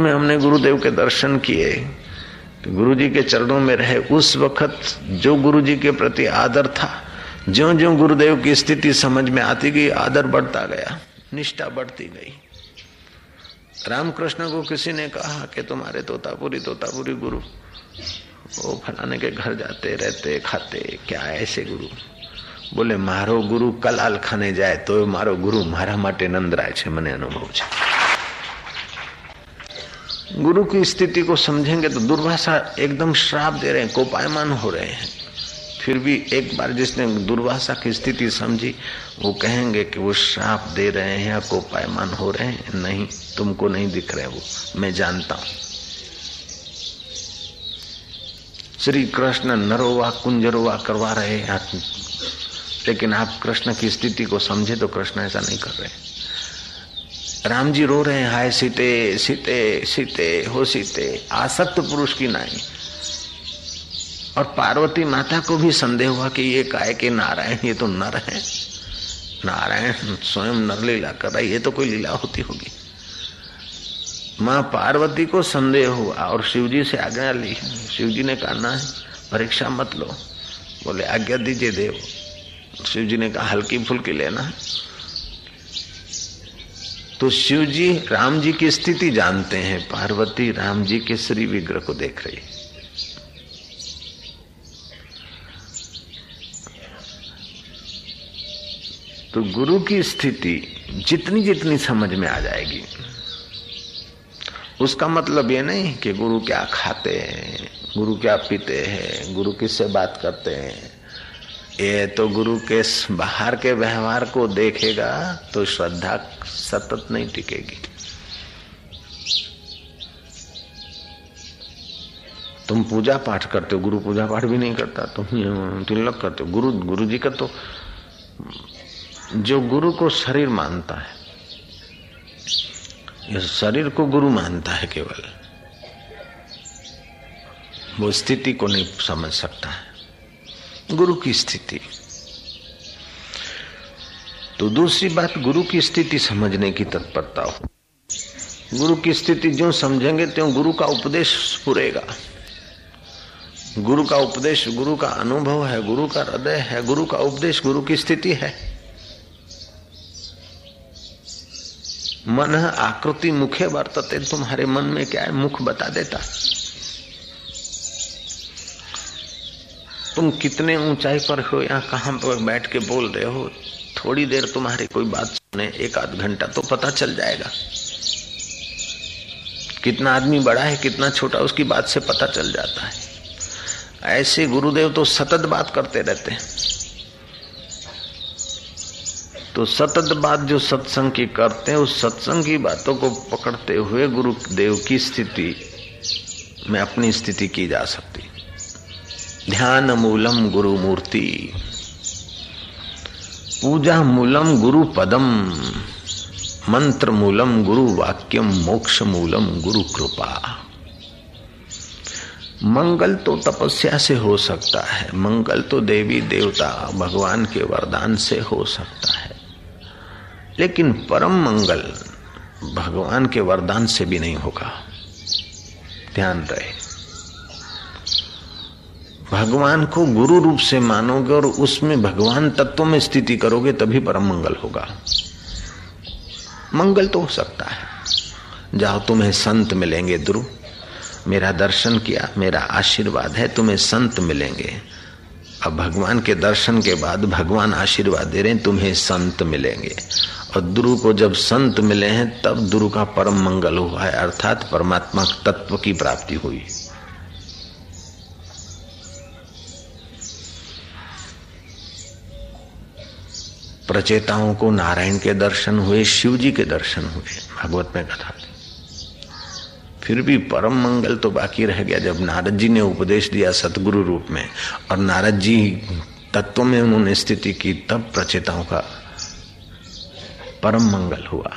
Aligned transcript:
में 0.00 0.10
हमने 0.12 0.36
गुरुदेव 0.38 0.78
के 0.80 0.90
दर्शन 0.92 1.38
किए 1.38 1.72
तो 2.64 2.72
गुरु 2.72 2.94
जी 2.94 3.08
के 3.10 3.22
चरणों 3.22 3.58
में 3.60 3.74
रहे 3.76 3.96
उस 4.12 4.36
वक्त 4.36 4.98
जो 5.22 5.34
गुरु 5.36 5.60
जी 5.60 5.76
के 5.76 5.90
प्रति 5.92 6.26
आदर 6.36 6.66
था 6.74 6.90
ज्यो 7.48 7.72
ज्यो 7.74 7.94
गुरुदेव 7.96 8.42
की 8.42 8.54
स्थिति 8.54 8.92
समझ 8.94 9.28
में 9.30 9.42
आती 9.42 9.70
गई 9.70 9.88
आदर 9.98 10.26
बढ़ता 10.26 10.64
गया 10.66 10.98
निष्ठा 11.34 11.68
बढ़ती 11.70 12.08
गई 12.08 12.32
रामकृष्ण 13.88 14.50
को 14.50 14.62
किसी 14.64 14.92
ने 14.92 15.08
कहा 15.10 15.46
कि 15.54 15.62
तुम्हारे 15.64 16.02
तोतापुरी 16.02 16.60
तोतापुरी 16.60 17.14
गुरु 17.16 17.40
वो 18.56 18.80
फलाने 18.86 19.18
के 19.18 19.30
घर 19.32 19.54
जाते 19.56 19.94
रहते 19.96 20.38
खाते 20.40 20.98
क्या 21.08 21.22
ऐसे 21.34 21.64
गुरु 21.64 21.88
બોલે 22.68 22.96
મારો 22.98 23.34
ગુરુ 23.42 23.66
કલાલ 23.74 24.14
ખાને 24.18 24.48
જાય 24.52 24.78
તો 24.86 24.94
મારો 25.06 25.32
ગુરુ 25.36 25.58
મારા 25.66 25.96
માટે 25.96 26.24
નંદરાય 26.28 26.72
છે 26.72 26.88
મને 26.90 27.10
અનુભવ 27.12 27.46
છે 27.50 27.64
गुरु 30.35 30.63
की 30.63 30.85
स्थिति 30.85 31.21
को 31.21 31.35
समझेंगे 31.35 31.89
तो 31.89 31.99
दुर्भाषा 31.99 32.75
एकदम 32.79 33.13
श्राप 33.13 33.53
दे 33.53 33.71
रहे 33.71 33.81
हैं, 33.81 33.93
कोपायमान 33.93 34.51
हो 34.51 34.69
रहे 34.69 34.85
हैं। 34.85 35.09
फिर 35.81 35.97
भी 35.97 36.25
एक 36.33 36.57
बार 36.57 36.71
जिसने 36.71 37.07
दुर्भाषा 37.07 37.73
की 37.73 37.93
स्थिति 37.93 38.29
समझी, 38.31 38.75
वो 39.21 39.33
कहेंगे 39.33 39.83
कि 39.83 39.99
वो 39.99 40.13
श्राप 40.13 40.73
दे 40.75 40.89
रहे 40.89 41.17
हैं 41.17 41.29
या 41.29 41.39
कोपायमान 41.39 42.09
हो 42.09 42.31
रहे 42.31 42.47
हैं। 42.47 42.73
नहीं, 42.73 43.07
तुमको 43.37 43.67
नहीं 43.67 43.91
दिख 43.91 44.15
रहे 44.15 44.25
वो, 44.25 44.41
मैं 44.75 44.93
जानता 44.93 45.35
हूँ। 45.35 45.45
श्री 48.79 49.03
कृष्ण 49.05 49.55
नरोवा, 49.55 50.09
कुंजरोवा 50.09 50.77
करवा 50.77 51.13
रहे 51.13 51.37
हैं। 51.37 51.83
लेकिन 52.87 53.13
आप 53.13 53.39
कृष्ण 53.43 53.73
की 53.73 53.89
स्थिति 53.89 54.23
को 54.23 54.39
समझे 54.39 54.75
तो 54.75 54.87
कृष्ण 54.87 55.21
ऐसा 55.21 55.39
नहीं 55.39 55.57
कर 55.57 55.71
रहे। 55.71 56.10
राम 57.45 57.73
जी 57.73 57.85
रो 57.85 58.01
रहे 58.03 58.19
हैं, 58.19 58.31
हाय, 58.31 58.51
सीते 58.51 59.17
सीते 59.17 59.85
सीते, 59.85 60.45
हो 60.45 60.65
सीते, 60.65 61.27
आसक्त 61.31 61.79
पुरुष 61.79 62.13
की 62.13 62.27
नाई। 62.27 62.57
और 64.37 64.43
पार्वती 64.43 65.03
माता 65.03 65.39
को 65.39 65.57
भी 65.57 65.71
संदेह 65.71 66.09
हुआ 66.09 66.29
कि 66.29 66.41
ये 66.41 66.63
काय 66.63 66.93
के 66.93 67.09
नारायण, 67.09 67.57
ये 67.65 67.73
तो 67.73 67.87
नर 67.87 68.17
है। 68.17 68.43
नारायण 69.45 69.93
स्वयं 70.15 70.53
नर 70.53 70.79
लीला 70.79 71.11
कर 71.11 71.27
रहा 71.27 71.37
है, 71.37 71.47
ये 71.47 71.59
तो 71.59 71.71
कोई 71.71 71.89
लीला 71.89 72.09
होती 72.09 72.41
होगी। 72.41 72.71
माँ 74.41 74.61
पार्वती 74.61 75.25
को 75.25 75.41
संदेह 75.41 75.89
हुआ 75.89 76.15
और 76.15 76.43
शिवजी 76.43 76.83
से 76.83 76.97
आज्ञा 76.97 77.31
ली। 77.31 77.57
शिवजी 77.91 78.23
ने 78.23 78.35
कहा 78.35 78.53
ना 78.53 78.81
परीक्षा 79.31 79.69
मत 79.69 79.95
लो। 79.95 80.05
बोले, 80.83 81.03
आज्ञा 81.03 81.37
दीजिए 81.37 81.71
देव। 81.71 81.93
शिव 82.85 83.05
जी 83.05 83.17
ने 83.17 83.29
कहा 83.29 83.47
हल्की 83.47 83.83
फुल्की 83.83 84.11
लेना 84.11 84.51
तो 87.21 87.29
शिव 87.29 87.63
जी 87.65 87.91
राम 88.11 88.39
जी 88.41 88.51
की 88.53 88.69
स्थिति 88.71 89.09
जानते 89.11 89.57
हैं। 89.57 89.79
पार्वती 89.89 90.51
राम 90.51 90.83
जी 90.85 90.99
के 90.99 91.17
श्री 91.17 91.45
विग्रह 91.45 91.79
को 91.79 91.93
देख 91.93 92.25
रही 92.27 92.37
तो 99.33 99.43
गुरु 99.53 99.79
की 99.79 100.01
स्थिति 100.03 100.55
जितनी 101.07 101.43
जितनी 101.43 101.77
समझ 101.77 102.09
में 102.13 102.27
आ 102.27 102.39
जाएगी, 102.39 102.81
उसका 104.81 105.07
मतलब 105.07 105.51
ये 105.51 105.61
नहीं 105.61 105.93
कि 105.95 106.13
गुरु 106.13 106.39
क्या 106.39 106.63
खाते 106.73 107.17
हैं, 107.17 107.69
गुरु 107.97 108.15
क्या 108.15 108.35
पीते 108.39 108.79
हैं, 108.79 109.33
गुरु 109.35 109.51
किससे 109.51 109.85
बात 109.89 110.19
करते 110.21 110.51
हैं। 110.51 111.00
ये 111.81 112.05
तो 112.07 112.27
गुरु 112.29 112.57
के 112.61 112.81
बाहर 113.11 113.55
के 113.55 113.71
व्यवहार 113.73 114.25
को 114.25 114.47
देखेगा 114.49 115.11
तो 115.53 115.63
श्रद्धा 115.65 116.15
सतत 116.45 117.07
नहीं 117.11 117.27
टिकेगी। 117.29 117.77
तुम 122.67 122.83
पूजा 122.83 123.17
पाठ 123.17 123.45
करते 123.51 123.75
हो, 123.75 123.81
गुरु 123.81 123.99
पूजा 123.99 124.25
पाठ 124.27 124.45
भी 124.45 124.57
नहीं 124.57 124.75
करता, 124.75 125.05
तुम 125.15 125.25
तिलक 125.83 126.19
करते 126.21 126.43
हो। 126.43 126.49
गुरु 126.51 126.71
गुरु 126.71 127.05
जी 127.05 127.17
का 127.17 127.29
तो 127.31 127.49
जो 129.37 129.59
गुरु 129.61 129.91
को 129.91 130.09
शरीर 130.09 130.49
मानता 130.51 130.95
है, 130.95 131.13
ये 133.29 133.41
शरीर 133.41 133.89
को 133.89 134.05
गुरु 134.07 134.29
मानता 134.29 134.71
है 134.71 134.87
केवल। 134.87 135.23
वो 137.99 138.11
स्थिति 138.13 138.53
को 138.53 138.67
नहीं 138.67 138.85
समझ 138.99 139.31
सकता 139.33 139.69
है। 139.69 139.90
गुरु 140.93 141.13
की 141.13 141.33
स्थिति। 141.33 141.79
तो 144.59 144.69
दूसरी 144.69 145.09
बात, 145.09 145.37
गुरु 145.37 145.63
की 145.63 145.81
स्थिति 145.81 146.19
समझने 146.19 146.71
की 146.71 146.85
तत्परता 146.85 147.41
हो। 147.41 147.53
गुरु 148.77 148.95
की 148.95 149.13
स्थिति 149.13 149.49
जो 149.49 149.71
समझेंगे, 149.71 150.25
त्यों 150.25 150.53
गुरु 150.53 150.73
का 150.73 150.85
उपदेश 150.85 151.61
पुरेगा। 151.65 152.03
गुरु 153.77 154.03
का 154.03 154.17
उपदेश, 154.17 154.67
गुरु 154.67 154.95
का 154.95 155.07
अनुभव 155.07 155.67
है, 155.67 155.83
गुरु 155.83 156.07
का 156.07 156.21
हृदय 156.21 156.55
है, 156.55 156.85
गुरु 156.85 157.05
का 157.05 157.17
उपदेश, 157.17 157.63
गुरु 157.63 157.81
की 157.81 157.97
स्थिति 157.97 158.33
है। 158.33 158.81
मन 162.27 162.55
आकृति 162.55 163.31
मुखे 163.31 163.65
वर्तते, 163.65 164.19
तुम्हारे 164.19 164.65
मन 164.65 164.83
में 164.83 165.05
क्या 165.05 165.23
है? 165.23 165.31
मुख 165.31 165.61
बता 165.61 165.87
देता। 165.87 166.19
तुम 170.15 170.31
कितने 170.31 170.77
ऊंचाई 170.77 171.19
पर 171.19 171.39
हो 171.39 171.61
या 171.61 171.79
कहाँ 171.79 172.17
पर 172.17 172.35
बैठ 172.35 172.71
के 172.71 172.79
बोल 172.79 173.09
रहे 173.09 173.25
हो? 173.25 173.51
थोड़ी 173.97 174.25
देर 174.25 174.45
तुम्हारी 174.45 174.87
कोई 174.87 175.05
बात 175.05 175.27
सुने, 175.27 175.67
एक 175.67 175.97
आध 175.97 176.15
घंटा 176.15 176.47
तो 176.47 176.61
पता 176.61 176.89
चल 176.89 177.15
जाएगा। 177.15 177.49
कितना 179.83 180.15
आदमी 180.15 180.39
बड़ा 180.39 180.61
है, 180.61 180.77
कितना 180.77 181.09
छोटा, 181.09 181.39
उसकी 181.39 181.63
बात 181.63 181.87
से 181.87 181.99
पता 181.99 182.27
चल 182.27 182.51
जाता 182.51 182.85
है। 182.85 182.93
ऐसे 184.03 184.47
गुरुदेव 184.47 184.89
तो 184.89 185.05
सतत 185.05 185.39
बात 185.39 185.71
करते 185.75 186.01
रहते 186.01 186.31
हैं। 186.31 186.39
तो 189.55 189.65
सतत 189.65 190.13
बात 190.17 190.39
जो 190.39 190.59
सत्संग 190.59 191.11
की 191.11 191.25
करते 191.25 191.71
हैं, 191.71 191.79
उस 191.79 192.01
सत्संग 192.01 192.45
की 192.45 192.57
बातों 192.57 192.95
को 192.95 193.09
पकड़ते 193.09 193.73
हुए 193.73 194.07
गुरुदेव 194.07 194.75
की 194.87 194.99
स्थिति 194.99 195.55
में 196.69 196.79
अपनी 196.79 197.11
स्थिति 197.11 197.47
की 197.47 197.67
जा 197.67 197.85
सकती 197.85 198.30
ध्यान 199.49 199.91
मूलम 199.91 200.49
गुरु 200.49 200.77
मूर्ति 200.77 201.53
पूजा 203.61 204.03
मूलम 204.03 204.61
गुरु 204.61 204.83
पदम 204.83 205.53
मंत्र 206.69 207.11
मूलम 207.11 207.63
गुरु 207.63 207.95
वाक्यम 207.95 208.45
मोक्ष 208.45 209.01
मूलम 209.01 209.61
गुरु 209.61 209.81
कृपा 209.81 210.57
मंगल 212.63 213.15
तो 213.15 213.37
तपस्या 213.37 213.97
से 213.97 214.15
हो 214.15 214.37
सकता 214.37 214.81
है। 214.81 215.09
मंगल 215.15 215.61
तो 215.61 215.81
देवी 215.81 216.21
देवता 216.21 216.91
भगवान 216.95 217.45
के 217.45 217.63
वरदान 217.63 218.15
से 218.15 218.39
हो 218.39 218.65
सकता 218.65 219.17
है। 219.17 219.39
लेकिन 220.59 220.93
परम 220.93 221.31
मंगल 221.31 221.93
भगवान 222.75 223.25
के 223.25 223.39
वरदान 223.39 223.85
से 223.85 224.05
भी 224.05 224.19
नहीं 224.19 224.35
होगा। 224.35 224.83
ध्यान 226.15 226.41
रहे। 226.41 226.80
भगवान 229.31 229.85
को 229.85 230.05
गुरु 230.05 230.43
रूप 230.43 230.59
से 230.59 230.79
मानोगे 230.79 231.33
और 231.33 231.45
उसमें 231.45 232.01
भगवान 232.01 232.49
तत्व 232.49 232.85
में 232.85 232.99
स्थिति 232.99 233.37
करोगे, 233.37 233.71
तभी 233.71 233.99
परम 233.99 234.23
मंगल 234.29 234.55
होगा। 234.63 234.87
मंगल 236.73 237.07
तो 237.07 237.19
हो 237.19 237.27
सकता 237.27 237.65
है। 237.65 237.77
जाओ, 238.75 238.99
तुम्हें 238.99 239.31
संत 239.31 239.73
मिलेंगे 239.73 240.17
ध्रुव 240.17 240.45
मेरा 241.27 241.51
दर्शन 241.51 241.99
किया, 241.99 242.29
मेरा 242.37 242.59
आशीर्वाद 242.59 243.31
है, 243.31 243.47
तुम्हें 243.47 243.77
संत 243.77 244.19
मिलेंगे। 244.19 244.73
अब 245.65 245.77
भगवान 245.77 246.19
के 246.19 246.35
दर्शन 246.35 246.81
के 246.81 246.93
बाद 246.93 247.25
भगवान 247.25 247.73
आशीर्वाद 247.73 248.27
दे 248.27 248.41
रहे 248.41 248.53
हैं, 248.53 248.63
तुम्हें 248.63 248.93
संत 248.93 249.43
मिलेंगे। 249.43 249.95
और 250.55 250.61
ध्रुव 250.61 250.97
को 250.97 251.13
जब 251.13 251.33
संत 251.33 251.79
मिले 251.79 252.07
हैं, 252.07 252.41
तब 252.41 252.67
ध्रुव 252.67 252.89
का 252.89 253.03
परम 253.03 253.41
मंगल 253.43 253.77
हुआ 253.77 254.03
है, 254.03 254.11
अर्थात 254.11 254.69
परमात्मा 254.71 255.23
तत्व 255.23 255.77
की 255.77 255.93
प्राप्ति 255.93 256.35
हुई। 256.35 256.65
प्रचेताओं 263.91 264.55
को 264.55 264.71
नारायण 264.71 265.17
के 265.17 265.33
दर्शन 265.33 265.79
हुए, 265.79 266.05
शिव 266.05 266.37
जी 266.37 266.51
के 266.51 266.63
दर्शन 266.65 267.01
हुए, 267.01 267.39
भागवत 267.57 267.91
में 267.95 268.05
कथा 268.05 268.29
थी। 268.29 268.47
फिर 270.03 270.21
भी 270.21 270.37
परम 270.37 270.73
मंगल 270.83 271.15
तो 271.15 271.31
बाकी 271.31 271.65
रह 271.65 271.83
गया, 271.83 271.99
जब 271.99 272.19
नारद 272.19 272.57
जी 272.57 272.69
ने 272.69 272.81
उपदेश 272.81 273.29
दिया 273.29 273.51
सतगुरु 273.51 274.03
रूप 274.03 274.27
में, 274.29 274.49
और 274.91 274.97
नारद 274.97 275.39
जी 275.39 275.81
तत्व 276.33 276.63
में 276.63 276.81
उन्होंने 276.81 277.15
स्थिति 277.15 277.53
की, 277.53 277.73
तब 277.73 278.11
प्रचेताओं 278.13 278.63
का 278.63 278.79
परम 280.63 280.83
मंगल 280.83 281.25
हुआ। 281.25 281.51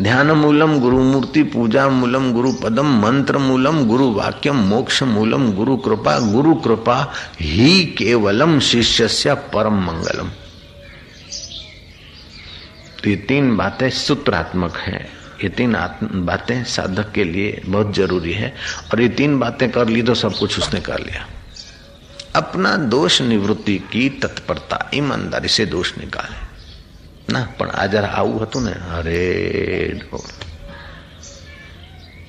ध्यान 0.00 0.30
मूलम 0.30 0.78
गुरु 0.80 1.02
मूर्ति 1.02 1.42
पूजा 1.42 1.88
मूलम 1.88 2.32
गुरु 2.32 2.52
पदम 2.52 2.86
मंत्र 3.02 3.38
मूलम 3.38 3.84
गुरु 3.88 4.10
वाक्यम 4.12 4.56
मोक्ष 4.56 5.02
मूलम 5.02 5.52
गुरु 5.52 5.76
कृपा 5.76 6.18
गुरु 6.32 6.54
कृपा 6.54 6.96
ही 7.40 7.84
केवलम 7.98 8.58
शिष्य 8.60 9.34
परम 9.54 9.80
मंगलम। 9.80 10.28
तो 12.98 13.10
ये 13.10 13.16
तीन 13.16 13.56
बातें 13.56 13.90
सूत्रात्मक 13.90 14.76
हैं। 14.76 15.08
ये 15.44 15.48
तीन 15.48 15.76
बातें 16.26 16.64
साधक 16.64 17.12
के 17.12 17.24
लिए 17.24 17.62
बहुत 17.66 17.94
ज़रूरी 17.94 18.32
है। 18.32 18.54
और 18.92 19.00
ये 19.00 19.08
तीन 19.08 19.38
बातें 19.38 19.70
कर 19.70 19.88
ली 19.88 20.02
तो 20.02 20.14
सब 20.14 20.34
कुछ 20.34 20.58
उसने 20.58 20.80
कर 20.80 20.98
लिया। 20.98 21.26
अपना 22.36 22.76
दोष 22.76 23.22
निवृत्ति 23.22 23.78
की 23.92 24.08
तत्परता, 24.08 24.90
ईमानदारी 24.94 25.48
से 25.48 25.66
दोष 25.66 25.98
निकाले। 25.98 26.45
ना 27.27 27.41
પણ 27.57 27.71
આ 27.73 27.87
જરા 27.87 28.11
આવું 28.13 28.37
હતું 28.39 28.63
ને 28.63 28.73
અરે 28.91 29.19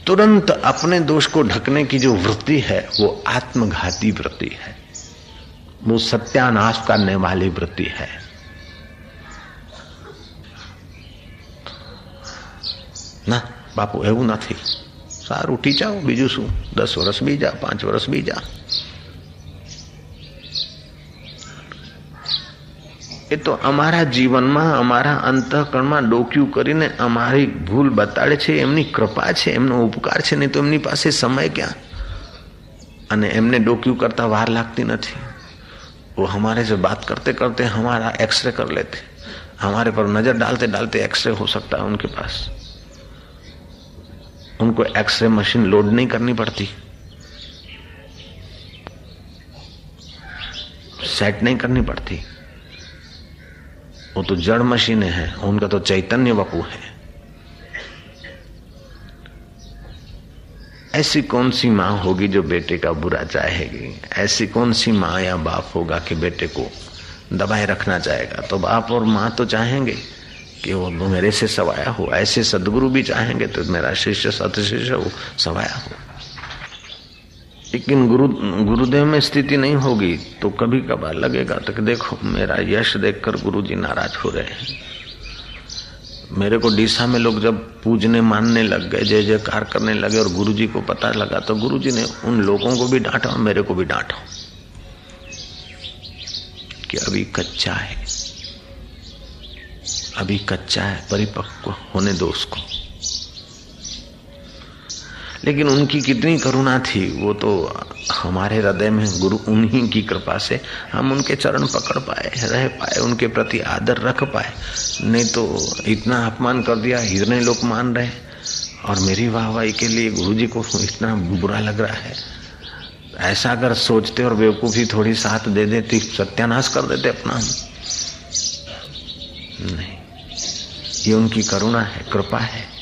तुरंत 0.07 0.51
अपने 0.65 1.01
दोष 1.03 1.27
को 1.29 1.43
ढकने 1.45 1.85
की 1.85 1.99
जो 1.99 2.15
वृत्ति 2.17 2.59
है 2.61 2.81
वो 2.95 3.09
आत्मघाती 3.29 4.11
वृत्ति 4.13 4.51
है 4.63 4.77
वो 5.83 5.99
सत्यानाश 6.01 6.83
करने 6.87 7.15
वाली 7.19 7.49
वृत्ति 7.51 7.89
है 7.93 8.11
ના 13.27 13.39
બાપુ 13.77 14.05
એવું 14.05 14.27
નથી 14.27 14.57
સારું 15.19 15.59
ટીચાઓ 15.59 16.01
બીજું 16.01 16.29
શું 16.29 16.49
દસ 16.77 16.93
વર્ષ 16.97 17.23
બીજા 17.23 17.51
પાંચ 17.57 17.85
વર્ષ 17.85 18.09
બીજા 18.09 18.41
એ 23.31 23.37
તો 23.39 23.53
અમારા 23.63 24.05
જીવનમાં 24.07 24.73
અમારા 24.75 25.19
અંતઃકરણમાં 25.25 26.07
ડોક્યું 26.07 26.51
કરીને 26.51 26.89
અમારી 26.99 27.47
ભૂલ 27.67 27.91
બતાડે 27.93 28.37
છે 28.37 28.61
એમની 28.61 28.89
કૃપા 28.91 29.33
છે 29.35 29.55
એમનો 29.55 29.85
ઉપકાર 29.85 30.21
છે 30.23 30.37
નહીં 30.37 30.51
તો 30.51 30.59
એમની 30.59 30.79
પાસે 30.79 31.09
સમય 31.13 31.49
ક્યાં 31.49 31.79
અને 33.11 33.27
એમને 33.33 33.59
ડોક્યું 33.59 33.99
કરતા 33.99 34.29
વાર 34.29 34.49
લાગતી 34.51 34.87
નથી 34.87 35.21
वो 36.17 36.27
हमारे 36.27 36.65
से 36.65 36.77
बात 36.79 37.05
करते 37.05 37.33
करते 37.33 37.65
हमारा 37.67 38.09
एक्सरे 38.21 38.53
कर 38.53 38.69
लेते 38.71 38.99
हमारे 39.61 39.91
पर 39.91 40.07
नजर 40.09 40.37
डालते 40.37 40.67
डालते 40.69 40.99
एक्सरे 41.01 41.33
हो 41.33 41.47
सकता 41.47 41.77
है 41.77 41.85
उनके 41.85 42.09
पास 42.09 42.35
उनको 44.61 44.85
एक्सरे 44.97 45.29
मशीन 45.31 45.65
लोड 45.67 45.87
नहीं 45.91 46.07
करनी 46.07 46.33
पड़ती 46.35 46.69
सेट 51.09 51.43
नहीं 51.43 51.57
करनी 51.57 51.81
पड़ती 51.83 52.21
वो 54.18 54.24
तो 54.24 54.36
जड़ 54.36 54.62
मशीनें 54.62 55.10
हैं, 55.10 55.34
उनका 55.36 55.68
तो 55.68 55.80
चैतन्य 55.80 56.32
वपू 56.32 56.62
है। 56.62 56.80
ऐसी 60.96 61.22
कौन 61.22 61.52
सी 61.52 61.70
माँ 61.70 61.92
होगी 62.00 62.28
जो 62.28 62.42
बेटे 62.44 62.78
का 62.78 62.92
बुरा 62.92 63.24
चाहेगी? 63.24 64.02
ऐसी 64.18 64.48
कौन 64.48 64.74
सी 64.74 64.92
माँ 64.92 65.22
या 65.22 65.36
बाप 65.38 65.72
होगा 65.76 66.00
कि 66.00 66.16
बेटे 66.16 66.48
को 66.48 66.66
दबाए 67.34 67.66
रखना 67.66 68.00
चाहेगा? 68.00 68.42
तो 68.42 68.58
बाप 68.58 68.92
और 68.92 69.04
माँ 69.04 69.30
तो 69.38 69.46
चाहेंगे 69.46 69.98
कि 70.64 70.74
वो 70.74 70.90
मेरे 70.90 71.32
से 71.32 71.48
सवाया 71.48 71.90
हो, 71.90 72.10
ऐसे 72.14 72.44
सदगुरु 72.44 72.90
भी 72.90 73.04
चाहेंगे 73.04 73.48
तो 73.48 73.64
मेरा 73.64 73.94
शिष्य 73.94 74.32
सत 74.32 74.60
शिष्य 74.60 74.94
हो 74.94 75.12
सवाया 75.38 75.76
हो। 75.76 76.07
लेकिन 77.78 78.08
गुरु, 78.10 78.28
गुरुदेव 78.66 79.06
में 79.06 79.20
स्थिति 79.20 79.58
नहीं 79.58 79.76
होगी 79.76 80.16
तो 80.42 80.50
कभी 80.50 80.80
कभार 80.82 81.14
लगेगा। 81.14 81.56
तो 81.56 81.74
देखो, 81.74 82.18
मेरा 82.24 82.56
यश 82.70 82.96
देखकर 82.98 83.36
गुरु 83.36 83.62
जी 83.62 83.76
नाराज़ 83.76 84.18
हो 84.18 84.30
रहे 84.30 84.44
हैं। 84.44 84.80
मेरे 86.32 86.58
को 86.58 86.70
डीसा 86.76 87.06
में 87.08 87.20
लोग 87.20 87.40
जब 87.42 87.58
पूजने 87.82 88.22
मानने 88.22 88.64
लग 88.64 88.90
गए, 88.90 89.02
जय 89.02 89.24
जयकार 89.24 89.64
करने 89.64 89.94
लगे 89.94 90.18
और 90.18 90.34
गुरु 90.34 90.54
जी 90.54 90.68
को 90.68 90.82
पता 90.82 91.12
लगा 91.12 91.40
तो 91.40 91.56
गुरु 91.56 91.80
जी 91.80 91.92
ने 91.92 92.06
उन 92.26 92.42
लोगों 92.42 92.76
को 92.78 92.88
भी 92.88 93.00
डांटा 93.00 93.30
और 93.30 93.38
मेरे 93.38 93.62
को 93.62 93.76
भी 93.76 93.86
डांटा 93.86 94.18
कि 96.92 96.98
अभी 96.98 97.24
कच्चा 97.26 97.74
है। 97.74 98.06
अभी 100.18 100.38
कच्चा 100.50 100.84
है, 100.84 101.08
परिपक्व 101.12 101.72
होने 101.96 102.14
दो 102.14 102.28
उसको। 102.28 102.58
लेकिन 105.46 105.68
उनकी 105.70 106.02
कितनी 106.02 106.38
करुणा 106.40 106.78
थी, 106.82 107.06
वो 107.22 107.34
तो 107.34 107.50
हमारे 108.14 108.58
हृदय 108.58 108.90
में 108.90 109.20
गुरु 109.20 109.38
उन्हीं 109.48 109.88
की 109.90 110.02
कृपा 110.02 110.38
से 110.38 110.60
हम 110.94 111.12
उनके 111.12 111.36
चरण 111.36 111.66
पकड़ 111.68 112.00
पाए, 112.00 112.32
रह 112.44 112.68
पाए, 112.70 113.00
उनके 113.00 113.28
प्रति 113.28 113.60
आदर 113.60 113.98
रख 114.00 114.24
पाए। 114.24 114.54
नहीं 115.04 115.26
तो 115.26 115.44
इतना 115.88 116.26
अपमान 116.28 116.62
कर 116.64 116.76
दिया 116.76 117.00
हिरने 117.00 117.40
लोग 117.40 117.64
मान 117.64 117.96
रहे 117.96 118.10
और 118.86 119.00
मेरी 119.00 119.28
वाहवाही 119.28 119.72
के 119.74 119.88
लिए 119.88 120.12
गुरु 120.12 120.34
जी 120.34 120.48
को 120.48 120.64
इतना 120.84 121.16
बुरा 121.16 121.60
लग 121.60 121.82
रहा 121.82 121.94
है। 121.94 122.16
ऐसा 123.32 123.52
अगर 123.52 123.74
सोचते 123.74 124.24
और 124.24 124.34
बेवकूफ़ी 124.36 124.86
थोड़ी 124.86 125.14
साथ 125.16 125.48
दे 125.50 125.66
देती, 125.66 126.00
सत्यानाश 126.00 126.68
कर 126.68 126.82
देते 126.86 127.10
अपना 127.10 127.40
नहीं, 129.62 129.98
ये 131.06 131.14
उनकी 131.14 131.42
करुणा 131.44 131.82
है, 131.82 132.06
कृपा 132.14 132.40
है। 132.40 132.77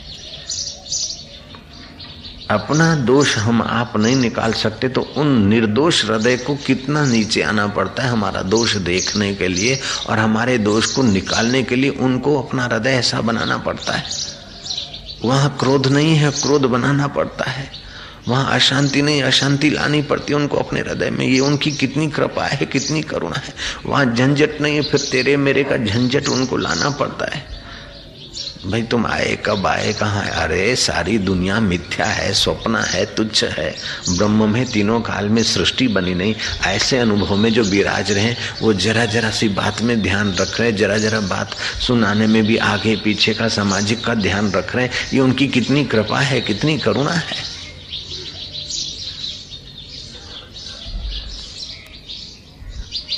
अपना 2.52 2.96
दोष 2.96 3.38
हम 3.38 3.62
आप 3.62 3.98
नहीं 3.98 4.16
निकाल 4.16 4.54
सकते 4.54 4.90
तो 4.90 5.02
उन 5.18 5.48
निर्दोष 5.48 6.06
हृदय 6.06 6.38
को 6.38 6.56
कितना 6.56 7.06
नीचे 7.06 7.42
आना 7.42 7.68
पड़ता 7.68 8.04
है 8.04 8.10
हमारा 8.10 8.42
दोष 8.42 8.76
देखने 8.76 9.36
के 9.36 9.48
लिए 9.48 9.80
और 10.10 10.20
हमारे 10.20 10.58
दोष 10.58 10.96
को 10.96 11.04
निकालने 11.04 11.64
के 11.64 11.76
लिए 11.76 11.90
उनको 11.90 12.42
अपना 12.42 12.64
हृदय 12.64 12.90
ऐसा 12.90 13.22
बनाना 13.22 13.58
पड़ता 13.58 13.94
है। 13.94 14.04
वहाँ 15.26 15.58
क्रोध 15.60 15.88
नहीं 15.88 16.16
है, 16.16 16.32
क्रोध 16.32 16.62
बनाना 16.62 17.08
पड़ता 17.08 17.50
है। 17.52 17.72
वहाँ 18.28 18.54
अशांति 18.54 19.02
नहीं, 19.02 19.24
अशांति 19.24 19.70
लानी 19.70 20.02
पड़ती 20.02 20.34
है 20.34 20.40
उनको 20.40 20.58
अपने 20.58 20.80
हृदय 20.80 21.10
में। 21.10 21.28
ये 21.28 21.40
उनकी 21.40 21.72
कितनी 21.72 22.08
कृपा 22.08 22.46
है, 22.46 22.66
कितनी 22.66 23.02
करुणा 23.02 23.36
है। 23.36 23.54
वहाँ 23.86 24.06
झंझट 24.06 24.62
नहीं 24.62 24.76
है, 24.76 24.82
फिर 24.82 25.00
तेरे 25.12 25.38
मेरे 25.38 25.64
का 25.64 25.78
झंझट 25.78 26.28
उनको 26.28 26.58
लाना 26.58 26.90
पड़ता 26.90 27.36
है। 27.36 27.65
भाई, 28.66 28.82
तुम 28.82 29.06
आए 29.06 29.40
कब 29.46 29.68
आए, 29.68 29.94
कहाँ? 29.94 30.28
अरे, 30.28 30.76
सारी 30.76 31.18
दुनिया 31.18 31.60
मिथ्या 31.60 32.06
है, 32.06 32.34
स्वप्न 32.34 32.76
है, 32.76 33.06
तुच्छ 33.06 33.44
है। 33.44 33.76
ब्रह्म 34.10 34.50
में 34.50 34.66
तीनों 34.66 35.02
काल 35.02 35.30
में 35.30 35.44
सृष्टि 35.44 35.88
बनी 35.88 36.14
नहीं। 36.14 36.36
ऐसे 36.66 36.98
अनुभव 36.98 37.36
में 37.36 37.54
जो 37.54 37.64
विराज 37.64 38.12
रहे, 38.12 38.36
वो 38.62 38.74
जरा 38.74 39.06
जरा 39.06 39.30
सी 39.30 39.50
बात 39.50 39.82
में 39.82 40.02
ध्यान 40.02 40.36
रख 40.36 40.60
रहे, 40.60 40.72
जरा 40.72 40.98
जरा 40.98 41.20
बात 41.20 41.56
सुनाने 41.82 42.28
में 42.28 42.46
भी 42.46 42.58
आगे 42.58 42.96
पीछे 42.96 43.34
का, 43.34 43.48
सामाजिक 43.48 44.06
का 44.06 44.14
ध्यान 44.14 44.52
रख 44.52 44.76
रहे। 44.76 44.86
ये 44.86 45.20
उनकी 45.20 45.48
कितनी 45.48 45.86
कृपा 45.86 46.20
है, 46.20 46.42
कितनी 46.42 46.78
करुणा 46.78 47.12
है। 47.12 47.55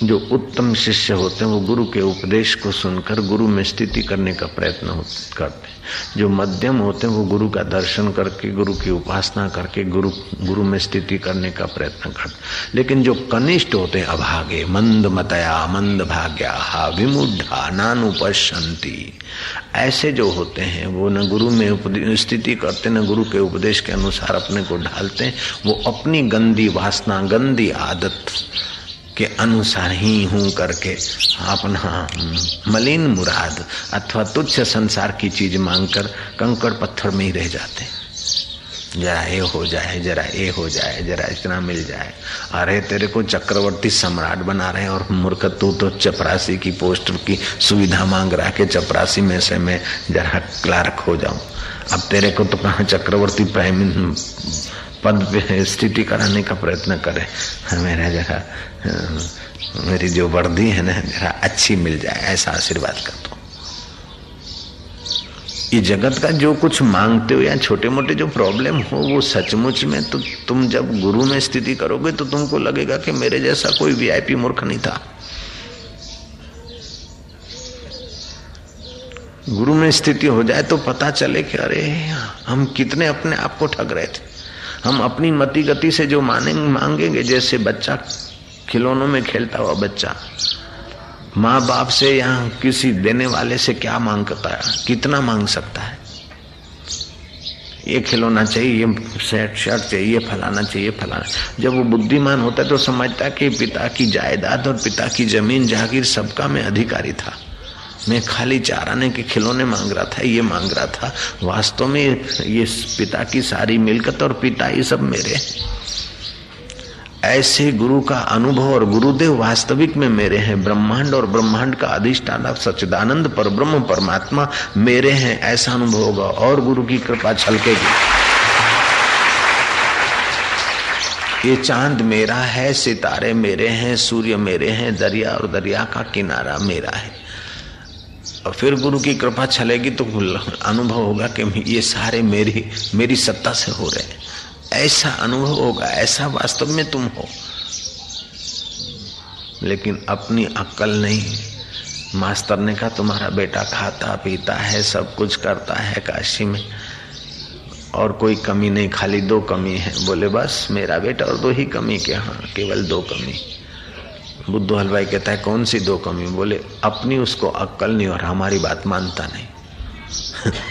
जो 0.04 0.20
उत्तम 0.32 0.74
शिष्य 0.74 1.14
होते 1.14 1.46
हैं, 1.46 1.52
वो 1.52 1.60
गुरु 1.60 1.86
के 1.86 2.02
उपदेश 2.02 2.56
को 2.56 2.72
सुनकर 2.72 3.22
गुरु 3.22 3.48
में 3.48 3.64
स्थिति 3.64 4.04
करने 4.04 4.34
का 4.34 4.46
प्रयत्न 4.46 5.04
करते 5.38 5.68
हैं। 5.68 5.78
जो 6.18 6.30
मध्यम 6.30 6.78
होते 6.78 7.08
हैं, 7.08 7.14
वो 7.14 7.24
गुरु 7.24 7.50
का 7.50 7.64
दर्शन 7.64 8.12
करके, 8.12 8.52
गुरु 8.52 8.74
की 8.74 8.90
उपासना 8.90 9.50
करके, 9.50 9.83
गुरु 9.83 10.10
गुरु 10.42 10.64
में 10.64 10.80
स्थिति 10.80 11.18
करने 11.18 11.52
का 11.52 11.66
प्रयत्न 11.66 12.10
करते 12.10 12.36
लेकिन 12.76 13.04
जो 13.04 13.14
कनिष्ठ 13.14 13.76
होते 13.76 14.00
हैं, 14.00 14.06
अभागे, 14.06 14.66
मंद 14.66 15.06
मतया, 15.06 15.68
मंद 15.68 16.02
भाग्या 16.02 16.88
विमुढ़ा 16.98 17.69
नानुपशंति 17.69 19.14
ऐसे 19.76 20.12
जो 20.12 20.31
होते 20.31 20.62
हैं, 20.62 20.88
वो 20.88 21.10
न 21.10 21.28
गुरु 21.28 21.50
में 21.50 22.16
स्थिति 22.16 22.56
करते, 22.56 22.90
न 22.90 23.06
गुरु 23.06 23.24
के 23.24 23.40
उपदेश 23.40 23.80
के 23.80 23.92
अनुसार 23.92 24.36
अपने 24.36 24.64
को 24.64 24.78
ढालते 24.78 25.26
हैं। 25.26 25.33
वो 25.66 25.81
अपनी 25.88 26.21
गंदी 26.21 26.68
वासना, 26.68 27.21
गंदी 27.21 27.71
आदत 27.71 28.26
के 29.18 29.26
अनुसार 29.40 29.92
ही 29.92 30.24
हूँ 30.24 30.52
करके। 30.52 30.94
अपना 31.47 32.07
मलिन 32.68 33.07
मुराद 33.07 33.66
अथवा 33.94 34.24
तुच्छ 34.24 34.59
संसार 34.59 35.12
की 35.12 35.30
चीज़ 35.30 35.57
मांगकर 35.57 36.07
कंकड़ 36.40 36.74
पत्थर 36.74 37.09
में 37.09 37.26
ही 37.26 37.31
रह 37.31 37.47
जाते 37.47 37.83
हैं। 37.83 37.95
जरा 38.97 39.21
ये 39.21 39.40
हो 39.40 39.66
जाए, 39.68 40.00
जरा 40.00 40.24
ये 40.24 40.47
हो 40.50 40.68
जाए, 40.69 41.02
जरा 41.04 41.26
इतना 41.26 41.59
मिल 41.62 41.83
जाए। 41.86 42.14
अरे 42.54 42.80
तेरे 42.81 43.07
को 43.07 43.24
चक्रवर्ती 43.24 43.90
सम्राट 43.90 44.38
बना 44.38 44.69
रहे 44.71 44.83
हैं 44.83 44.90
और 44.90 45.07
मूर्ख, 45.12 45.45
तू 45.45 45.71
तो 45.71 45.90
चपरासी 45.90 46.57
की 46.57 46.71
पोस्टर 46.71 47.16
की 47.18 47.38
सुविधा 47.59 48.06
मांग 48.06 48.33
रहा 48.33 48.47
है 48.47 48.52
कि 48.52 48.66
चपरासी 48.66 49.21
में 49.21 49.40
से 49.40 49.57
मैं 49.57 49.81
जरा 50.12 50.40
क्लार्क 50.64 51.00
हो 51.00 51.18
जाऊँ। 51.18 51.40
अब 51.92 52.00
तेरे 52.12 52.31
को 52.31 52.45
तो 52.45 52.57
कहा 52.57 52.83
चक्रवर्ती 52.83 53.44
प्राइम 53.44 54.16
पद 55.04 55.23
पे 55.31 55.63
स्थिति 55.66 56.04
कराने 56.04 56.44
का 56.44 56.56
प्रयत्न 56.56 56.97
करे। 56.97 57.25
मेरा 57.83 58.09
जरा, 58.09 58.42
मेरी 59.85 60.09
जो 60.09 60.27
वर्दी 60.27 60.69
है 60.69 60.81
ना, 60.81 60.99
जरा 61.01 61.30
अच्छी 61.44 61.75
मिल 61.75 61.99
जाए, 61.99 62.19
ऐसा 62.33 62.51
आशीर्वाद 62.51 63.01
कर 63.06 63.13
दो। 63.13 63.35
ये 65.73 65.81
जगत 65.81 66.18
का 66.18 66.30
जो 66.31 66.54
कुछ 66.56 66.81
मांगते 66.81 67.33
हो 67.33 67.42
या 67.42 67.56
छोटे 67.57 67.89
मोटे 67.89 68.16
जो 68.16 68.27
प्रॉब्लम 68.27 68.77
हो, 68.81 68.97
वो 68.97 69.19
सचमुच 69.21 69.83
में 69.83 70.04
तो 70.09 70.19
तुम 70.47 70.68
जब 70.69 70.99
गुरु 71.01 71.25
में 71.25 71.39
स्थिति 71.39 71.75
करोगे 71.75 72.11
तो 72.11 72.25
तुमको 72.25 72.57
लगेगा 72.57 72.97
कि 72.97 73.11
मेरे 73.11 73.39
जैसा 73.39 73.69
कोई 73.69 73.94
वीआईपी 73.94 74.35
मूर्ख 74.35 74.63
नहीं 74.63 74.80
था। 74.80 75.01
गुरु 79.49 79.73
में 79.73 79.92
स्थिति 79.92 80.27
हो 80.27 80.44
जाए 80.44 80.63
तो 80.63 80.77
पता 80.77 81.11
चले 81.11 81.44
कि 81.44 81.57
अरे, 81.57 81.83
हम 82.47 82.66
कितने 82.77 83.07
अपने 83.07 83.35
आप 83.35 83.57
को 83.57 83.68
ठग 83.68 83.92
रहे 83.92 84.07
थे। 84.07 84.37
हम 84.84 85.00
अपनी 85.00 85.31
मति 85.31 85.64
गति 85.64 85.92
से 85.92 86.06
जो 86.06 86.22
मानेंगे, 86.22 86.62
मांगेंगे, 86.62 87.24
जैसे 87.24 87.57
बच्चा 87.57 87.96
खिलौनों 88.69 89.07
में 89.07 89.24
खेलता 89.24 89.57
हुआ 89.57 89.74
बच्चा। 89.74 90.16
माँ 91.38 91.68
बाप 91.68 91.88
से 91.88 92.18
या 92.18 92.50
किसी 92.62 92.92
देने 92.92 93.26
वाले 93.26 93.57
से 93.57 93.74
क्या 93.74 94.00
मांग 94.00 94.26
करता 94.26 94.50
है? 94.50 94.60
कितना 94.88 95.22
मांग 95.22 95.48
सकता 95.48 95.81
है? 95.81 95.98
ये 97.88 98.02
खिलौना 98.02 98.46
चाहिए, 98.46 98.86
ये 98.86 98.96
सेट 99.19 99.57
शर्ट 99.57 99.84
चाहिए, 99.84 100.19
ये 100.19 100.19
फलाना 100.19 100.62
चाहिए, 100.62 100.90
फलाना। 100.92 101.24
जब 101.60 101.74
वो 101.74 101.84
बुद्धिमान 101.84 102.42
होता 102.42 102.64
है 102.64 102.69
तो 102.69 102.78
समझता 102.78 103.26
है 103.26 103.31
कि 103.31 103.50
पिता 103.50 103.88
की 103.88 104.06
जायदाद 104.06 104.68
और 104.68 104.74
पिता 104.74 105.07
की 105.07 105.26
ज़मीन 105.26 105.68
जागीर 105.68 106.04
सबका 106.04 106.48
मैं 106.48 106.64
अधिकारी 106.64 107.14
था। 107.14 107.34
मैं 108.09 108.21
खाली 108.21 108.59
चाराने 108.59 109.09
के 109.09 109.23
खिलौने 109.23 109.66
मांग 109.66 109.92
रहा 109.92 110.04
था, 110.04 110.21
ये 110.21 110.42
मांग 110.42 110.71
रहा 110.71 110.85
था। 110.85 111.16
वास्तव 111.44 111.87
में 111.87 112.26
ये 112.45 112.66
पिता 112.97 113.23
की 113.23 113.42
सारी 113.42 113.78
मिलकत 113.78 114.23
और 114.23 114.33
पिता 114.33 114.68
ये 114.68 114.83
सब 114.83 115.02
मेरे। 115.02 115.68
ऐसे 117.23 117.71
गुरु 117.71 118.02
का 118.02 118.18
अनुभव 118.18 118.73
और 118.73 118.85
गुरुदेव 118.85 119.37
वास्तविक 119.37 119.97
में 119.97 120.09
मेरे 120.09 120.37
हैं। 120.37 120.64
ब्रह्मांड 120.64 121.14
और 121.14 121.26
ब्रह्मांड 121.26 121.76
का 121.76 121.87
अधिष्ठान 121.87 122.54
सच्चिदानंद 122.54 123.28
पर 123.28 123.47
ब्रह्म 123.47 123.80
परमात्मा 123.80 124.49
मेरे 124.78 125.11
हैं, 125.11 125.42
ऐसा 125.42 125.71
अनुभव 125.71 125.97
होगा। 125.97 126.23
और 126.23 126.61
गुरु 126.61 126.83
की 126.83 126.97
कृपा 126.97 127.33
छलकेगी। 127.33 127.87
ये 131.49 131.56
चाँद 131.56 132.02
मेरा 132.02 132.35
है, 132.35 132.73
सितारे 132.73 133.33
मेरे 133.33 133.68
हैं, 133.68 133.95
सूर्य 133.95 134.37
मेरे 134.37 134.69
हैं, 134.69 134.95
दरिया 134.95 135.31
और 135.31 135.47
दरिया 135.47 135.83
का 135.83 136.02
किनारा 136.02 136.57
मेरा 136.57 136.97
है। 136.97 137.17
और 138.47 138.54
फिर 138.54 138.75
गुरु 138.75 138.99
की 138.99 139.16
कृपा 139.16 139.45
चलेगी 139.45 139.89
तो 139.89 140.04
अनुभव 140.61 140.95
होगा 140.95 141.27
कि 141.27 141.63
ये 141.68 141.81
सारे 141.81 142.21
मेरी 142.21 142.69
मेरी 142.95 143.16
सत्ता 143.16 143.54
से 143.54 143.71
हो 143.71 143.89
रहे 143.89 144.04
हैं। 144.04 144.18
ऐसा 144.73 145.09
अनुभव 145.09 145.54
होगा, 145.54 145.85
ऐसा 145.85 146.27
वास्तव 146.27 146.68
में 146.68 146.92
तुम 146.92 147.06
हो। 147.06 147.27
लेकिन 149.63 150.06
अपनी 150.09 150.45
अक्ल 150.45 150.89
नहीं। 150.89 151.39
मास्टर 152.16 152.57
ने 152.57 152.75
कहा, 152.75 152.89
तुम्हारा 152.89 153.30
बेटा 153.30 153.63
खाता, 153.63 154.16
पीता 154.16 154.54
है, 154.54 154.83
सब 154.83 155.16
कुछ 155.16 155.35
करता 155.35 155.73
है 155.73 155.95
काशी 155.95 156.45
में। 156.45 156.69
और 157.95 158.11
कोई 158.11 158.35
कमी 158.35 158.69
नहीं, 158.69 158.89
खाली 158.89 159.21
दो 159.21 159.42
कमी 159.42 159.77
है। 159.77 160.06
बोले, 160.06 160.27
बस 160.27 160.68
मेरा 160.71 160.99
बेटा 160.99 161.25
और 161.25 161.37
दो 161.37 161.49
ही 161.49 161.66
कमी 161.66 161.97
के 161.97 162.13
हाँ 162.13 162.44
केवल 162.56 162.85
दो 162.85 163.01
कमी। 163.01 163.67
बुद्धू 164.49 164.75
हलवाई 164.75 165.06
कहता 165.06 165.31
है, 165.31 165.37
कौन 165.37 165.66
सी 165.66 165.80
दो 165.80 165.97
कमी 165.97 166.27
बोले, 166.27 166.61
अपनी 166.83 167.18
उसको 167.18 167.47
अक्ल 167.47 167.92
नहीं 167.92 168.07
और 168.07 168.21
हमारी 168.21 168.59
बात 168.59 168.87
मानता 168.87 169.27
नहीं। 169.27 169.47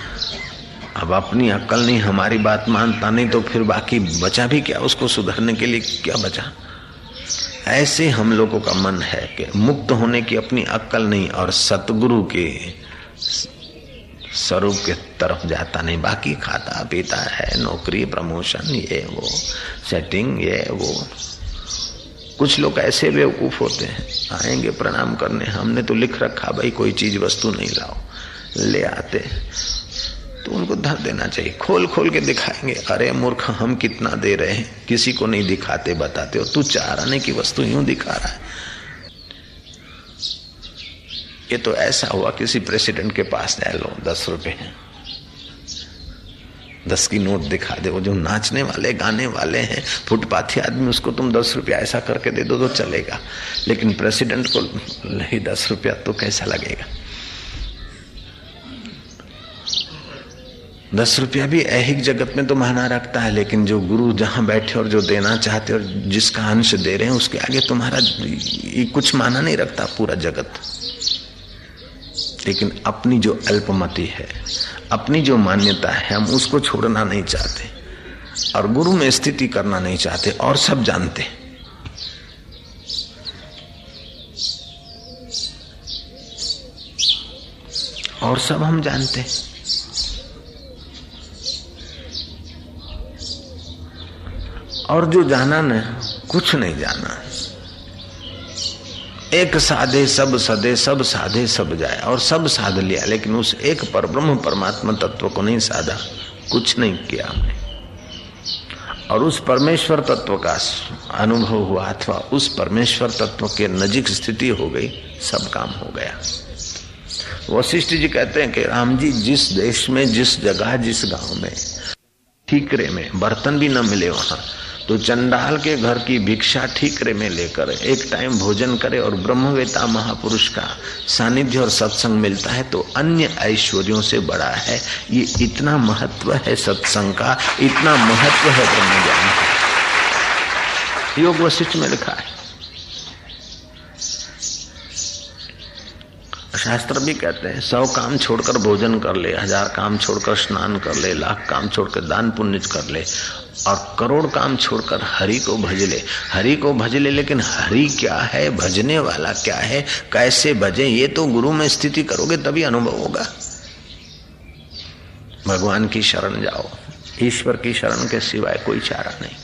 अब 0.97 1.13
अपनी 1.13 1.51
अक्ल 1.51 1.87
नहीं, 1.87 1.99
हमारी 1.99 2.39
बात 2.39 2.69
मानता 2.69 3.11
नहीं 3.11 3.29
तो 3.29 3.41
फिर 3.41 3.63
बाकी 3.63 3.99
बचा 3.99 4.47
भी 4.47 4.61
क्या? 4.61 4.79
उसको 4.79 5.09
सुधरने 5.09 5.53
के 5.53 5.67
लिए 5.67 5.81
क्या 5.81 6.15
बचा? 6.17 6.53
ऐसे 7.69 8.09
हम 8.09 8.33
लोगों 8.33 8.61
का 8.61 8.73
मन 8.73 9.03
है 9.03 9.27
कि 9.27 9.59
मुक्त 9.59 9.93
होने 9.93 10.23
की 10.23 10.37
अपनी 10.37 10.65
अक्ल 10.65 11.03
नहीं 11.03 11.29
और 11.29 11.51
सतगुरु 11.51 12.25
के 12.25 12.59
स्वरूप 14.35 14.77
के 14.87 14.93
तरफ़ 14.93 15.47
जाता 15.47 15.83
नहीं। 15.83 16.03
बाकी 16.03 16.35
खाता 16.35 16.85
पीता 16.91 17.17
है, 17.17 17.63
नौकरी, 17.63 18.05
प्रमोशन, 18.05 18.75
ये 18.75 19.09
वो 19.13 19.23
सेटिंग 19.91 20.43
ये 20.43 20.69
वो। 20.71 21.09
कुछ 22.39 22.59
लोग 22.59 22.79
ऐसे 22.79 23.11
बेवकूफ़ 23.11 23.61
होते 23.61 23.85
हैं। 23.85 24.07
आएँगे 24.33 24.71
प्रणाम 24.71 25.15
करने। 25.15 25.45
हमने 25.45 25.83
तो 25.83 25.95
लिख 25.95 26.23
रखा, 26.23 26.51
भाई, 26.51 26.71
कोई 26.71 26.93
चीज़, 26.93 27.19
वस्तु 27.19 27.51
नहीं 27.51 27.69
लाओ। 27.69 27.97
ले 28.57 28.83
आते 28.83 29.19
तो 30.45 30.53
उनको 30.53 30.77
धर 30.77 30.95
देना 30.95 31.27
चाहिए। 31.27 31.53
खोल 31.53 31.87
खोल 31.87 32.11
के 32.11 32.21
दिखाएँगे। 32.21 32.75
अरे, 32.75 33.13
मूर्ख, 33.13 33.51
हम 33.51 33.77
कितना 33.77 34.11
दे 34.11 34.37
रहे 34.37 34.53
हैं? 34.53 34.87
किसी 34.87 35.13
को 35.13 35.27
नहीं 35.27 35.49
दिखाते, 35.49 35.95
बताते 35.95 36.39
हो। 36.39 36.45
तू 36.45 36.63
चार 36.63 36.99
आने 37.01 37.21
की 37.21 37.33
वस्तु 37.33 37.63
यूँ 37.63 37.85
दिखा 37.85 38.13
रहा 38.13 38.29
है। 38.29 38.41
ये 41.53 41.59
तो 41.59 41.75
ऐसा 41.75 42.07
हुआ, 42.07 42.31
किसी 42.31 42.61
प्रेसिडेंट 42.61 43.17
के 43.17 43.23
पास 43.23 43.59
जाए 43.61 43.79
लो, 43.79 43.97
दस 44.05 44.27
रुपए 44.29 44.51
दस 46.89 47.07
की 47.07 47.19
नोट 47.19 47.41
दिखा 47.41 47.75
दे, 47.75 47.91
वो 47.91 48.01
जो 48.01 48.15
नाचने 48.15 48.63
वाले, 48.63 48.93
गाने 48.93 49.27
वाले 49.27 49.59
हैं, 49.59 49.85
फुटपाथी 50.07 50.61
आदमी, 50.61 50.89
उसको 50.89 51.13
तुम 51.13 51.33
दस 51.33 51.53
रुपया 51.57 51.79
ऐसा 51.79 52.01
करके 52.01 52.31
दे 52.31 52.43
दो 52.43 52.59
तो 52.59 52.75
चलेगा। 52.75 53.19
लेकिन 53.69 53.93
प्रेसिडेंट 53.93 54.47
को 54.47 54.61
नहीं, 55.11 55.41
दस 55.41 55.67
रुपया 55.71 55.93
तो 55.93 56.13
कैसा 56.13 56.45
लगेगा? 56.45 56.87
दस 60.95 61.19
रुपया 61.21 61.47
भी 61.47 61.61
ऐहिक 61.61 62.01
जगत 62.01 62.33
में 62.37 62.47
तो 62.47 62.55
माना 62.55 62.87
रखता 62.87 63.21
है, 63.21 63.31
लेकिन 63.31 63.65
जो 63.65 63.81
गुरु 63.81 64.13
जहाँ 64.13 64.45
बैठे 64.47 64.79
और 64.79 64.89
जो 64.89 65.01
देना 65.03 65.37
चाहते 65.37 65.73
और 65.73 65.83
जिसका 66.07 66.43
अंश 66.43 66.75
दे 66.75 66.97
रहे 66.97 67.09
हैं, 67.09 67.17
उसके 67.17 67.39
आगे 67.39 67.61
तुम्हारा 67.61 67.99
कुछ 68.93 69.15
माना 69.15 69.41
नहीं 69.41 69.57
रखता 69.57 69.85
पूरा 69.85 70.15
जगत। 70.15 70.53
लेकिन 72.47 72.73
अपनी 72.87 73.19
जो 73.19 73.41
अल्पमति 73.49 74.05
है 74.07 74.29
अपनी 74.93 75.21
जो 75.23 75.37
मान्यता 75.37 75.91
है, 75.91 76.15
हम 76.17 76.25
उसको 76.27 76.61
छोड़ना 76.61 77.05
नहीं 77.05 77.23
चाहते 77.23 77.71
और 78.57 78.73
गुरु 78.73 78.93
में 78.93 79.11
स्थिति 79.11 79.49
करना 79.49 79.81
नहीं 79.81 79.97
चाहते 79.97 80.31
और 80.31 80.57
सब 80.57 80.83
जानते 80.85 81.27
और 88.23 88.39
सब 88.39 88.63
हम 88.63 88.81
जानते 88.83 89.25
और 94.91 95.07
जो 95.07 95.23
जाना 95.29 95.61
न, 95.61 95.81
कुछ 96.31 96.55
नहीं 96.55 96.77
जाना। 96.79 97.23
एक 99.37 99.57
साधे 99.57 100.07
सब 100.07 100.37
सदे 100.37 100.75
सब 100.77 101.03
साधे 101.03 101.47
सब 101.47 101.75
जाए 101.77 102.01
और 102.01 102.21
सब 102.21 102.47
साध 102.47 102.79
लिया, 102.79 103.05
लेकिन 103.05 103.37
उस 103.37 103.55
एक 103.55 103.83
पर 103.93 104.07
ब्रह्म 104.07 104.37
परमात्मा 104.37 104.93
तत्व 104.93 105.29
को 105.29 105.43
नहीं 105.43 105.59
साधा, 105.59 105.99
कुछ 106.53 106.79
नहीं 106.79 106.97
किया 106.97 107.27
हमने। 107.27 107.55
और 109.11 109.25
उस 109.25 109.41
परमेश्वर 109.41 110.01
तत्व 110.01 110.37
का 110.37 110.59
अनुभव 111.15 111.63
हुआ 111.63 111.85
अथवा 111.85 112.17
उस 112.33 112.49
परमेश्वर 112.49 113.11
तत्व 113.11 113.47
के 113.49 113.69
नजीक 113.69 114.09
स्थिति 114.09 114.49
हो 114.49 114.71
गई, 114.71 114.89
सब 115.23 115.51
काम 115.51 115.71
हो 115.71 115.93
गया। 115.97 116.19
वशिष्ठ 117.51 117.91
जी 117.91 118.09
कहते 118.09 118.43
हैं 118.43 118.53
कि 118.53 118.63
राम 118.63 118.97
जी, 118.99 119.13
जिस 119.13 119.53
देश 119.53 119.89
में, 119.91 120.07
जिस 120.07 120.41
जगह, 120.41 120.77
जिस 120.77 121.05
गाँव 121.05 121.35
में, 121.43 121.55
ठीकरे 122.49 122.89
में 122.89 123.11
बर्तन 123.15 123.59
भी 123.59 123.69
न 123.69 123.87
मिले 123.87 124.11
वहाँ 124.11 124.39
तो 124.89 124.97
चंडाल 124.99 125.57
के 125.59 125.77
घर 125.77 125.99
की 125.99 126.19
भिक्षा 126.19 126.65
ठीकरे 126.77 127.13
में 127.15 127.29
लेकर 127.31 127.71
एक 127.71 128.07
टाइम 128.11 128.39
भोजन 128.39 128.77
करे 128.77 128.99
और 128.99 129.15
ब्रह्मवेता 129.17 129.87
महापुरुष 129.87 130.49
का 130.49 130.67
सानिध्य 131.09 131.59
और 131.59 131.71
सत्संग 131.71 132.21
मिलता 132.21 132.51
है 132.51 132.63
तो 132.71 132.87
अन्य 132.97 133.25
ऐश्वर्यों 133.41 134.01
से 134.03 134.19
बड़ा 134.29 134.51
है। 134.51 134.81
ये 135.11 135.23
इतना 135.45 135.77
महत्व 135.79 136.33
है 136.35 136.55
सत्संग 136.57 137.15
का, 137.15 137.37
इतना 137.61 137.97
महत्व 137.97 138.49
है 138.49 138.65
ब्रह्म 138.67 139.03
ज्ञान 139.05 139.31
का। 139.31 139.47
योग 141.23 141.37
वशिष्ठ 141.37 141.77
में 141.77 141.89
लिखा 141.89 142.13
है। 142.13 142.35
शास्त्र 146.59 147.01
भी 147.01 147.15
कहते 147.15 147.49
हैं, 147.49 147.61
सौ 147.61 147.87
काम 147.87 148.17
छोड़कर 148.19 148.59
भोजन 148.59 148.99
कर 148.99 149.17
ले, 149.17 149.33
हज़ार 149.35 149.69
काम 149.77 149.99
छोड़कर 149.99 150.37
स्नान 150.37 150.79
कर 150.79 150.95
ले, 150.95 151.13
लाख 151.15 151.47
काम 151.51 151.69
छोड़कर 151.69 152.01
दान 152.05 152.31
पुण्य 152.31 152.59
कर 152.73 152.85
ले 152.91 153.05
और 153.67 153.97
करोड़ 153.99 154.27
काम 154.27 154.57
छोड़कर 154.57 155.01
हरि 155.03 155.39
को 155.39 155.57
भज 155.57 155.83
ले। 155.83 156.03
हरि 156.33 156.57
को 156.57 156.75
भज 156.75 156.97
ले, 156.97 157.11
लेकिन 157.11 157.41
हरि 157.41 157.89
क्या 157.89 158.17
है? 158.17 158.51
भजने 158.51 158.99
वाला 158.99 159.33
क्या 159.33 159.57
है? 159.57 159.87
कैसे 160.13 160.55
भजे? 160.55 160.87
ये 160.87 161.09
तो 161.09 161.27
गुरु 161.27 161.53
में 161.53 161.69
स्थिति 161.69 162.03
करोगे, 162.03 162.37
तभी 162.37 162.63
अनुभव 162.63 162.99
होगा। 162.99 163.27
भगवान 165.47 165.89
की 165.89 166.03
शरण 166.03 166.43
जाओ। 166.43 166.69
ईश्वर 167.23 167.57
की 167.57 167.75
शरण 167.75 168.09
के 168.09 168.21
सिवाय 168.21 168.63
कोई 168.67 168.81
चारा 168.81 169.19
नहीं। 169.23 169.37